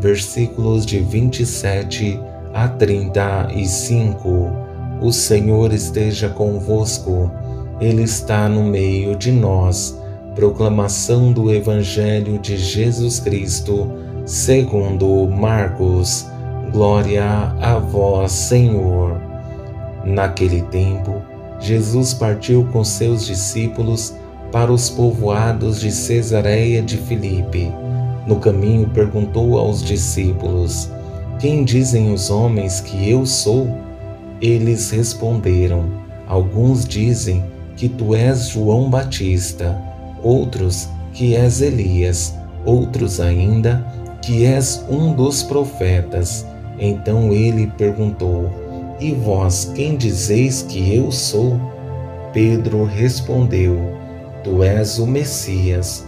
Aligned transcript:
versículos 0.00 0.86
de 0.86 1.00
27 1.00 2.20
a 2.54 2.68
35. 2.68 4.50
O 5.00 5.12
Senhor 5.12 5.72
esteja 5.72 6.28
convosco, 6.28 7.30
Ele 7.80 8.02
está 8.02 8.48
no 8.48 8.64
meio 8.64 9.16
de 9.16 9.30
nós. 9.30 9.96
Proclamação 10.34 11.32
do 11.32 11.52
Evangelho 11.52 12.38
de 12.38 12.56
Jesus 12.56 13.18
Cristo, 13.20 13.90
segundo 14.24 15.28
Marcos. 15.28 16.26
Glória 16.72 17.24
a 17.60 17.78
vós, 17.78 18.32
Senhor. 18.32 19.20
Naquele 20.04 20.62
tempo, 20.62 21.22
Jesus 21.58 22.14
partiu 22.14 22.68
com 22.72 22.84
seus 22.84 23.26
discípulos 23.26 24.14
para 24.52 24.72
os 24.72 24.88
povoados 24.88 25.80
de 25.80 25.90
Cesareia 25.90 26.80
de 26.80 26.96
Filipe 26.96 27.72
no 28.28 28.36
caminho, 28.36 28.88
perguntou 28.90 29.58
aos 29.58 29.82
discípulos: 29.82 30.90
Quem 31.40 31.64
dizem 31.64 32.12
os 32.12 32.30
homens 32.30 32.80
que 32.80 33.10
eu 33.10 33.24
sou? 33.24 33.66
Eles 34.40 34.90
responderam: 34.90 35.86
Alguns 36.28 36.86
dizem 36.86 37.42
que 37.74 37.88
tu 37.88 38.14
és 38.14 38.50
João 38.50 38.90
Batista, 38.90 39.80
outros 40.22 40.88
que 41.12 41.34
és 41.34 41.62
Elias, 41.62 42.34
outros 42.64 43.18
ainda 43.18 43.84
que 44.20 44.44
és 44.44 44.84
um 44.90 45.14
dos 45.14 45.42
profetas. 45.42 46.46
Então 46.78 47.32
ele 47.32 47.66
perguntou: 47.78 48.50
E 49.00 49.12
vós 49.12 49.72
quem 49.74 49.96
dizeis 49.96 50.62
que 50.62 50.94
eu 50.94 51.10
sou? 51.10 51.58
Pedro 52.32 52.84
respondeu: 52.84 53.78
Tu 54.44 54.62
és 54.62 54.98
o 54.98 55.06
Messias. 55.06 56.07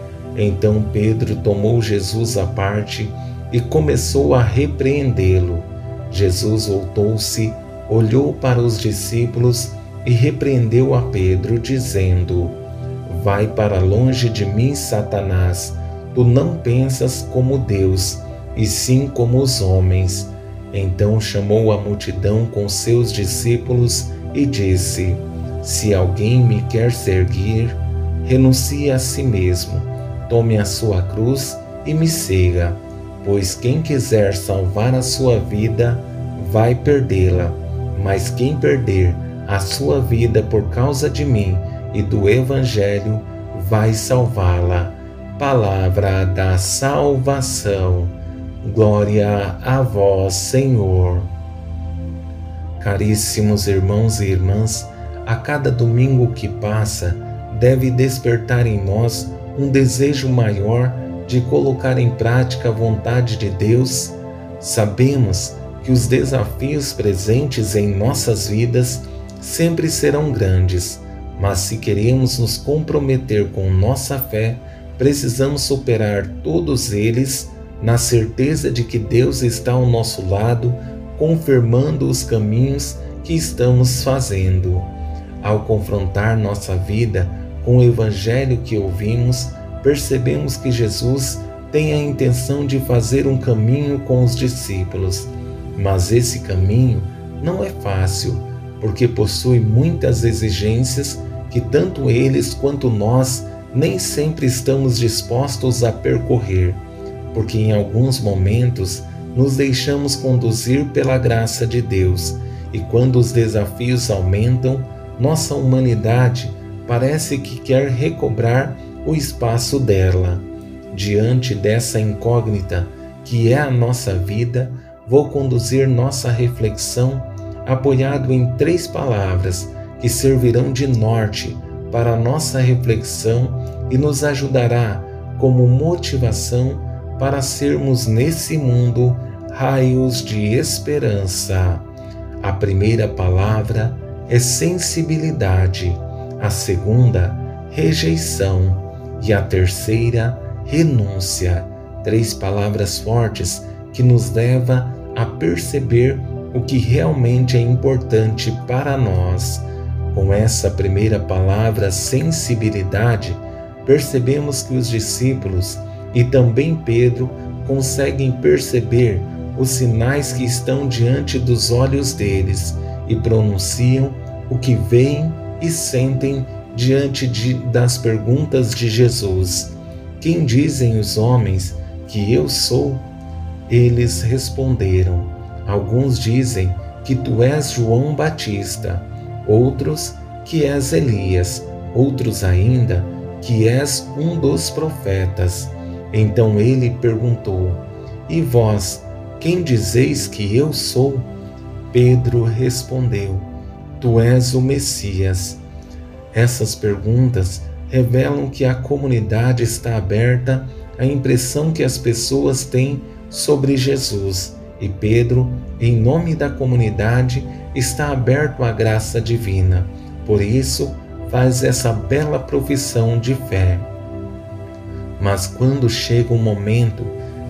Então 0.35 0.83
Pedro 0.93 1.35
tomou 1.37 1.81
Jesus 1.81 2.37
à 2.37 2.45
parte 2.45 3.09
e 3.51 3.59
começou 3.59 4.33
a 4.33 4.41
repreendê-lo. 4.41 5.61
Jesus 6.09 6.67
voltou-se, 6.67 7.53
olhou 7.89 8.33
para 8.33 8.59
os 8.59 8.79
discípulos 8.79 9.71
e 10.05 10.11
repreendeu 10.11 10.95
a 10.95 11.01
Pedro, 11.03 11.59
dizendo: 11.59 12.49
Vai 13.23 13.47
para 13.47 13.79
longe 13.79 14.29
de 14.29 14.45
mim, 14.45 14.73
Satanás. 14.73 15.73
Tu 16.15 16.23
não 16.23 16.55
pensas 16.55 17.27
como 17.31 17.57
Deus, 17.57 18.19
e 18.55 18.65
sim 18.65 19.07
como 19.07 19.41
os 19.41 19.61
homens. 19.61 20.29
Então 20.73 21.19
chamou 21.19 21.71
a 21.71 21.77
multidão 21.77 22.45
com 22.45 22.67
seus 22.69 23.11
discípulos 23.11 24.09
e 24.33 24.45
disse: 24.45 25.15
Se 25.61 25.93
alguém 25.93 26.41
me 26.41 26.61
quer 26.63 26.91
seguir, 26.91 27.75
renuncie 28.25 28.89
a 28.91 28.97
si 28.97 29.23
mesmo 29.23 29.90
tome 30.31 30.57
a 30.57 30.63
sua 30.63 31.01
cruz 31.01 31.59
e 31.85 31.93
me 31.93 32.07
siga, 32.07 32.73
pois 33.25 33.53
quem 33.53 33.81
quiser 33.81 34.33
salvar 34.33 34.95
a 34.95 35.01
sua 35.01 35.37
vida 35.37 36.01
vai 36.49 36.73
perdê-la, 36.73 37.51
mas 38.01 38.29
quem 38.29 38.55
perder 38.55 39.13
a 39.45 39.59
sua 39.59 39.99
vida 39.99 40.41
por 40.41 40.69
causa 40.69 41.09
de 41.09 41.25
mim 41.25 41.57
e 41.93 42.01
do 42.01 42.29
Evangelho 42.29 43.21
vai 43.69 43.93
salvá-la. 43.93 44.93
Palavra 45.37 46.23
da 46.23 46.57
salvação. 46.57 48.07
Glória 48.73 49.57
a 49.61 49.81
vós, 49.81 50.33
Senhor. 50.35 51.21
Caríssimos 52.79 53.67
irmãos 53.67 54.21
e 54.21 54.27
irmãs, 54.27 54.87
a 55.25 55.35
cada 55.35 55.69
domingo 55.69 56.31
que 56.31 56.47
passa, 56.47 57.17
deve 57.59 57.91
despertar 57.91 58.65
em 58.65 58.81
nós 58.81 59.29
um 59.61 59.69
desejo 59.69 60.27
maior 60.27 60.91
de 61.27 61.41
colocar 61.41 61.97
em 61.99 62.09
prática 62.09 62.69
a 62.69 62.71
vontade 62.71 63.37
de 63.37 63.49
Deus, 63.49 64.11
sabemos 64.59 65.55
que 65.83 65.91
os 65.91 66.07
desafios 66.07 66.93
presentes 66.93 67.75
em 67.75 67.95
nossas 67.95 68.47
vidas 68.47 69.01
sempre 69.39 69.89
serão 69.89 70.31
grandes, 70.31 70.99
mas 71.39 71.59
se 71.59 71.77
queremos 71.77 72.39
nos 72.39 72.57
comprometer 72.57 73.49
com 73.51 73.69
nossa 73.71 74.19
fé, 74.19 74.57
precisamos 74.97 75.61
superar 75.61 76.27
todos 76.43 76.91
eles 76.91 77.49
na 77.81 77.97
certeza 77.97 78.69
de 78.69 78.83
que 78.83 78.99
Deus 78.99 79.41
está 79.41 79.71
ao 79.71 79.85
nosso 79.85 80.27
lado, 80.27 80.75
confirmando 81.17 82.07
os 82.07 82.23
caminhos 82.23 82.97
que 83.23 83.33
estamos 83.33 84.03
fazendo. 84.03 84.81
Ao 85.41 85.61
confrontar 85.61 86.37
nossa 86.37 86.75
vida 86.75 87.40
com 87.63 87.77
o 87.77 87.83
evangelho 87.83 88.57
que 88.57 88.77
ouvimos, 88.77 89.49
percebemos 89.83 90.57
que 90.57 90.71
Jesus 90.71 91.39
tem 91.71 91.93
a 91.93 91.97
intenção 91.97 92.65
de 92.65 92.79
fazer 92.79 93.25
um 93.25 93.37
caminho 93.37 93.99
com 93.99 94.23
os 94.23 94.35
discípulos, 94.35 95.27
mas 95.77 96.11
esse 96.11 96.39
caminho 96.39 97.01
não 97.41 97.63
é 97.63 97.69
fácil, 97.69 98.41
porque 98.79 99.07
possui 99.07 99.59
muitas 99.59 100.23
exigências 100.23 101.19
que 101.49 101.61
tanto 101.61 102.09
eles 102.09 102.53
quanto 102.53 102.89
nós 102.89 103.45
nem 103.73 103.97
sempre 103.97 104.45
estamos 104.45 104.99
dispostos 104.99 105.83
a 105.83 105.91
percorrer, 105.91 106.75
porque 107.33 107.57
em 107.57 107.71
alguns 107.71 108.19
momentos 108.19 109.03
nos 109.35 109.55
deixamos 109.55 110.15
conduzir 110.15 110.85
pela 110.87 111.17
graça 111.17 111.65
de 111.65 111.81
Deus 111.81 112.35
e 112.73 112.79
quando 112.79 113.17
os 113.17 113.31
desafios 113.31 114.09
aumentam, 114.09 114.83
nossa 115.19 115.55
humanidade 115.55 116.51
parece 116.91 117.37
que 117.37 117.57
quer 117.57 117.87
recobrar 117.87 118.75
o 119.05 119.15
espaço 119.15 119.79
dela. 119.79 120.41
Diante 120.93 121.55
dessa 121.55 121.97
incógnita 121.97 122.85
que 123.23 123.53
é 123.53 123.57
a 123.57 123.71
nossa 123.71 124.13
vida, 124.13 124.69
vou 125.07 125.29
conduzir 125.29 125.87
nossa 125.87 126.29
reflexão 126.29 127.23
apoiado 127.65 128.33
em 128.33 128.45
três 128.57 128.87
palavras 128.87 129.71
que 130.01 130.09
servirão 130.09 130.73
de 130.73 130.85
norte 130.85 131.57
para 131.93 132.17
nossa 132.17 132.59
reflexão 132.59 133.87
e 133.89 133.97
nos 133.97 134.21
ajudará 134.21 135.01
como 135.37 135.65
motivação 135.69 136.77
para 137.17 137.41
sermos 137.41 138.05
nesse 138.05 138.57
mundo 138.57 139.15
raios 139.53 140.21
de 140.21 140.55
esperança. 140.55 141.81
A 142.43 142.51
primeira 142.51 143.07
palavra 143.07 143.97
é 144.27 144.37
sensibilidade 144.39 145.97
a 146.41 146.49
segunda, 146.49 147.37
rejeição 147.69 148.93
e 149.21 149.31
a 149.31 149.41
terceira, 149.41 150.37
renúncia. 150.65 151.63
Três 152.03 152.33
palavras 152.33 152.99
fortes 152.99 153.63
que 153.93 154.01
nos 154.01 154.31
leva 154.31 154.91
a 155.15 155.25
perceber 155.25 156.19
o 156.53 156.61
que 156.61 156.77
realmente 156.79 157.55
é 157.55 157.61
importante 157.61 158.51
para 158.67 158.97
nós. 158.97 159.61
Com 160.15 160.33
essa 160.33 160.69
primeira 160.71 161.19
palavra, 161.19 161.91
sensibilidade, 161.91 163.37
percebemos 163.85 164.63
que 164.63 164.75
os 164.75 164.89
discípulos 164.89 165.79
e 166.13 166.23
também 166.23 166.75
Pedro 166.75 167.29
conseguem 167.67 168.31
perceber 168.31 169.21
os 169.57 169.69
sinais 169.69 170.33
que 170.33 170.43
estão 170.43 170.87
diante 170.87 171.37
dos 171.37 171.71
olhos 171.71 172.13
deles 172.13 172.75
e 173.07 173.15
pronunciam 173.15 174.13
o 174.49 174.57
que 174.57 174.75
veem 174.75 175.31
e 175.61 175.69
sentem 175.69 176.45
diante 176.75 177.27
de, 177.27 177.53
das 177.53 177.97
perguntas 177.97 178.71
de 178.71 178.89
Jesus: 178.89 179.71
Quem 180.19 180.45
dizem 180.45 180.99
os 180.99 181.17
homens 181.17 181.75
que 182.07 182.33
eu 182.33 182.49
sou? 182.49 182.99
Eles 183.69 184.21
responderam: 184.21 185.25
Alguns 185.67 186.19
dizem 186.19 186.73
que 187.03 187.15
tu 187.15 187.41
és 187.43 187.71
João 187.71 188.15
Batista, 188.15 189.01
outros 189.47 190.15
que 190.45 190.65
és 190.65 190.91
Elias, 190.93 191.65
outros 191.93 192.43
ainda 192.43 193.05
que 193.41 193.67
és 193.67 194.07
um 194.17 194.39
dos 194.39 194.69
profetas. 194.69 195.69
Então 196.13 196.59
ele 196.59 196.91
perguntou: 197.01 197.71
E 198.29 198.41
vós, 198.41 199.03
quem 199.39 199.63
dizeis 199.63 200.27
que 200.27 200.55
eu 200.55 200.71
sou? 200.73 201.19
Pedro 201.91 202.43
respondeu: 202.43 203.50
Tu 204.01 204.19
és 204.19 204.55
o 204.55 204.61
Messias. 204.61 205.59
Essas 206.33 206.73
perguntas 206.73 207.61
revelam 207.87 208.49
que 208.49 208.65
a 208.65 208.73
comunidade 208.73 209.61
está 209.61 209.95
aberta 209.95 210.67
à 210.97 211.05
impressão 211.05 211.71
que 211.71 211.83
as 211.83 211.99
pessoas 211.99 212.65
têm 212.65 212.99
sobre 213.29 213.77
Jesus 213.77 214.55
e 214.79 214.89
Pedro, 214.89 215.51
em 215.79 215.95
nome 215.95 216.33
da 216.33 216.49
comunidade, 216.49 217.47
está 217.75 218.11
aberto 218.11 218.63
à 218.63 218.71
graça 218.71 219.21
divina. 219.21 219.85
Por 220.25 220.41
isso, 220.41 220.91
faz 221.29 221.63
essa 221.63 221.93
bela 221.93 222.39
profissão 222.39 223.19
de 223.19 223.35
fé. 223.35 223.79
Mas 225.21 225.45
quando 225.45 225.87
chega 225.87 226.33
um 226.33 226.41
momento 226.41 227.05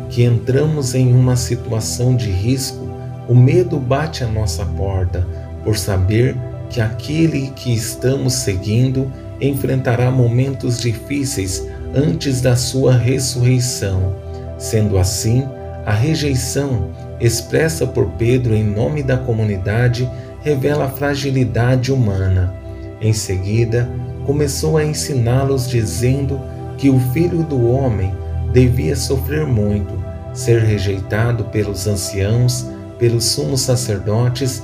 que 0.09 0.25
entramos 0.25 0.94
em 0.94 1.13
uma 1.13 1.38
situação 1.38 2.13
de 2.13 2.30
risco, 2.30 2.89
o 3.30 3.33
medo 3.33 3.80
bate 3.80 4.25
à 4.25 4.27
nossa 4.27 4.65
porta 4.65 5.25
por 5.63 5.77
saber 5.77 6.35
que 6.69 6.79
aquele 6.79 7.51
que 7.51 7.73
estamos 7.73 8.33
seguindo 8.33 9.11
enfrentará 9.39 10.09
momentos 10.09 10.79
difíceis 10.79 11.67
antes 11.93 12.41
da 12.41 12.55
sua 12.55 12.95
ressurreição. 12.95 14.15
Sendo 14.57 14.97
assim, 14.97 15.43
a 15.85 15.93
rejeição 15.93 16.89
expressa 17.19 17.85
por 17.85 18.07
Pedro 18.11 18.55
em 18.55 18.63
nome 18.63 19.03
da 19.03 19.17
comunidade 19.17 20.09
revela 20.41 20.85
a 20.85 20.89
fragilidade 20.89 21.91
humana. 21.91 22.53
Em 23.01 23.13
seguida, 23.13 23.89
começou 24.25 24.77
a 24.77 24.85
ensiná-los 24.85 25.67
dizendo 25.67 26.39
que 26.77 26.89
o 26.89 26.99
filho 27.11 27.43
do 27.43 27.67
homem 27.67 28.13
devia 28.53 28.95
sofrer 28.95 29.45
muito, 29.45 29.93
ser 30.33 30.61
rejeitado 30.61 31.45
pelos 31.45 31.87
anciãos, 31.87 32.67
pelos 32.97 33.25
sumos 33.25 33.61
sacerdotes 33.61 34.63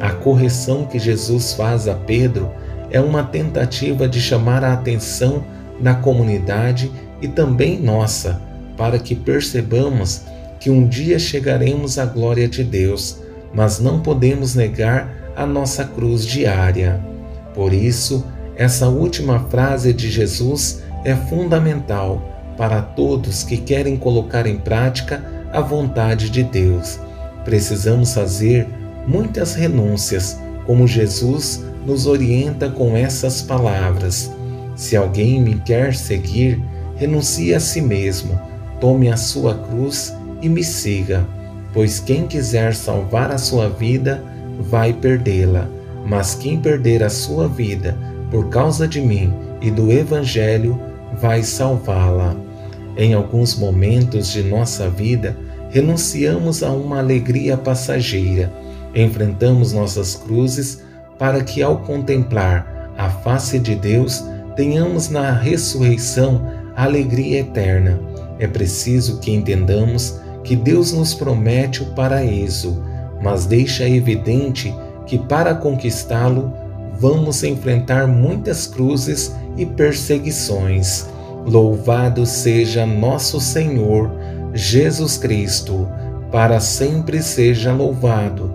A 0.00 0.10
correção 0.10 0.84
que 0.84 0.98
Jesus 0.98 1.54
faz 1.54 1.88
a 1.88 1.94
Pedro 1.94 2.50
é 2.90 3.00
uma 3.00 3.22
tentativa 3.22 4.08
de 4.08 4.20
chamar 4.20 4.62
a 4.64 4.72
atenção 4.72 5.44
da 5.80 5.94
comunidade 5.94 6.90
e 7.20 7.28
também 7.28 7.80
nossa, 7.80 8.40
para 8.76 8.98
que 8.98 9.14
percebamos 9.14 10.22
que 10.60 10.70
um 10.70 10.86
dia 10.86 11.18
chegaremos 11.18 11.98
à 11.98 12.06
glória 12.06 12.48
de 12.48 12.62
Deus, 12.62 13.18
mas 13.52 13.80
não 13.80 14.00
podemos 14.00 14.54
negar 14.54 15.32
a 15.36 15.46
nossa 15.46 15.84
cruz 15.84 16.24
diária. 16.24 17.00
Por 17.54 17.72
isso, 17.72 18.24
essa 18.56 18.88
última 18.88 19.40
frase 19.50 19.92
de 19.92 20.10
Jesus 20.10 20.82
é 21.04 21.14
fundamental 21.14 22.22
para 22.56 22.80
todos 22.80 23.42
que 23.42 23.56
querem 23.56 23.96
colocar 23.96 24.46
em 24.46 24.56
prática 24.56 25.22
a 25.52 25.60
vontade 25.60 26.30
de 26.30 26.42
Deus. 26.42 26.98
Precisamos 27.44 28.14
fazer 28.14 28.66
muitas 29.06 29.54
renúncias, 29.54 30.38
como 30.66 30.86
Jesus 30.86 31.62
nos 31.86 32.06
orienta 32.06 32.68
com 32.70 32.96
essas 32.96 33.42
palavras: 33.42 34.30
Se 34.74 34.96
alguém 34.96 35.40
me 35.40 35.56
quer 35.56 35.94
seguir, 35.94 36.62
renuncie 36.96 37.54
a 37.54 37.60
si 37.60 37.80
mesmo, 37.80 38.38
tome 38.80 39.10
a 39.10 39.16
sua 39.16 39.54
cruz 39.54 40.14
e 40.40 40.48
me 40.48 40.62
siga, 40.62 41.26
pois 41.72 41.98
quem 41.98 42.26
quiser 42.26 42.74
salvar 42.74 43.30
a 43.30 43.38
sua 43.38 43.68
vida 43.68 44.22
vai 44.60 44.92
perdê-la, 44.92 45.68
mas 46.06 46.34
quem 46.34 46.60
perder 46.60 47.02
a 47.02 47.10
sua 47.10 47.48
vida 47.48 47.96
por 48.30 48.48
causa 48.48 48.86
de 48.86 49.00
mim 49.00 49.32
e 49.60 49.70
do 49.70 49.90
Evangelho 49.90 50.78
vai 51.20 51.42
salvá-la. 51.42 52.36
Em 52.96 53.14
alguns 53.14 53.56
momentos 53.56 54.30
de 54.32 54.42
nossa 54.42 54.88
vida, 54.88 55.36
renunciamos 55.70 56.62
a 56.62 56.70
uma 56.70 56.98
alegria 56.98 57.56
passageira, 57.56 58.52
enfrentamos 58.94 59.72
nossas 59.72 60.14
cruzes 60.14 60.82
para 61.18 61.42
que, 61.42 61.62
ao 61.62 61.78
contemplar 61.78 62.92
a 62.96 63.08
face 63.08 63.58
de 63.58 63.74
Deus, 63.74 64.24
tenhamos 64.56 65.08
na 65.08 65.32
ressurreição 65.32 66.46
a 66.76 66.84
alegria 66.84 67.40
eterna. 67.40 67.98
É 68.38 68.46
preciso 68.46 69.18
que 69.18 69.32
entendamos 69.32 70.18
que 70.42 70.54
Deus 70.54 70.92
nos 70.92 71.14
promete 71.14 71.82
o 71.82 71.86
paraíso, 71.94 72.82
mas 73.22 73.46
deixa 73.46 73.88
evidente 73.88 74.74
que 75.06 75.18
para 75.18 75.54
conquistá-lo 75.54 76.52
vamos 76.98 77.42
enfrentar 77.42 78.06
muitas 78.06 78.66
cruzes 78.66 79.34
e 79.56 79.64
perseguições. 79.64 81.06
Louvado 81.46 82.24
seja 82.24 82.86
nosso 82.86 83.40
Senhor 83.40 84.10
Jesus 84.52 85.18
Cristo, 85.18 85.88
para 86.30 86.60
sempre 86.60 87.22
seja 87.22 87.72
louvado. 87.72 88.54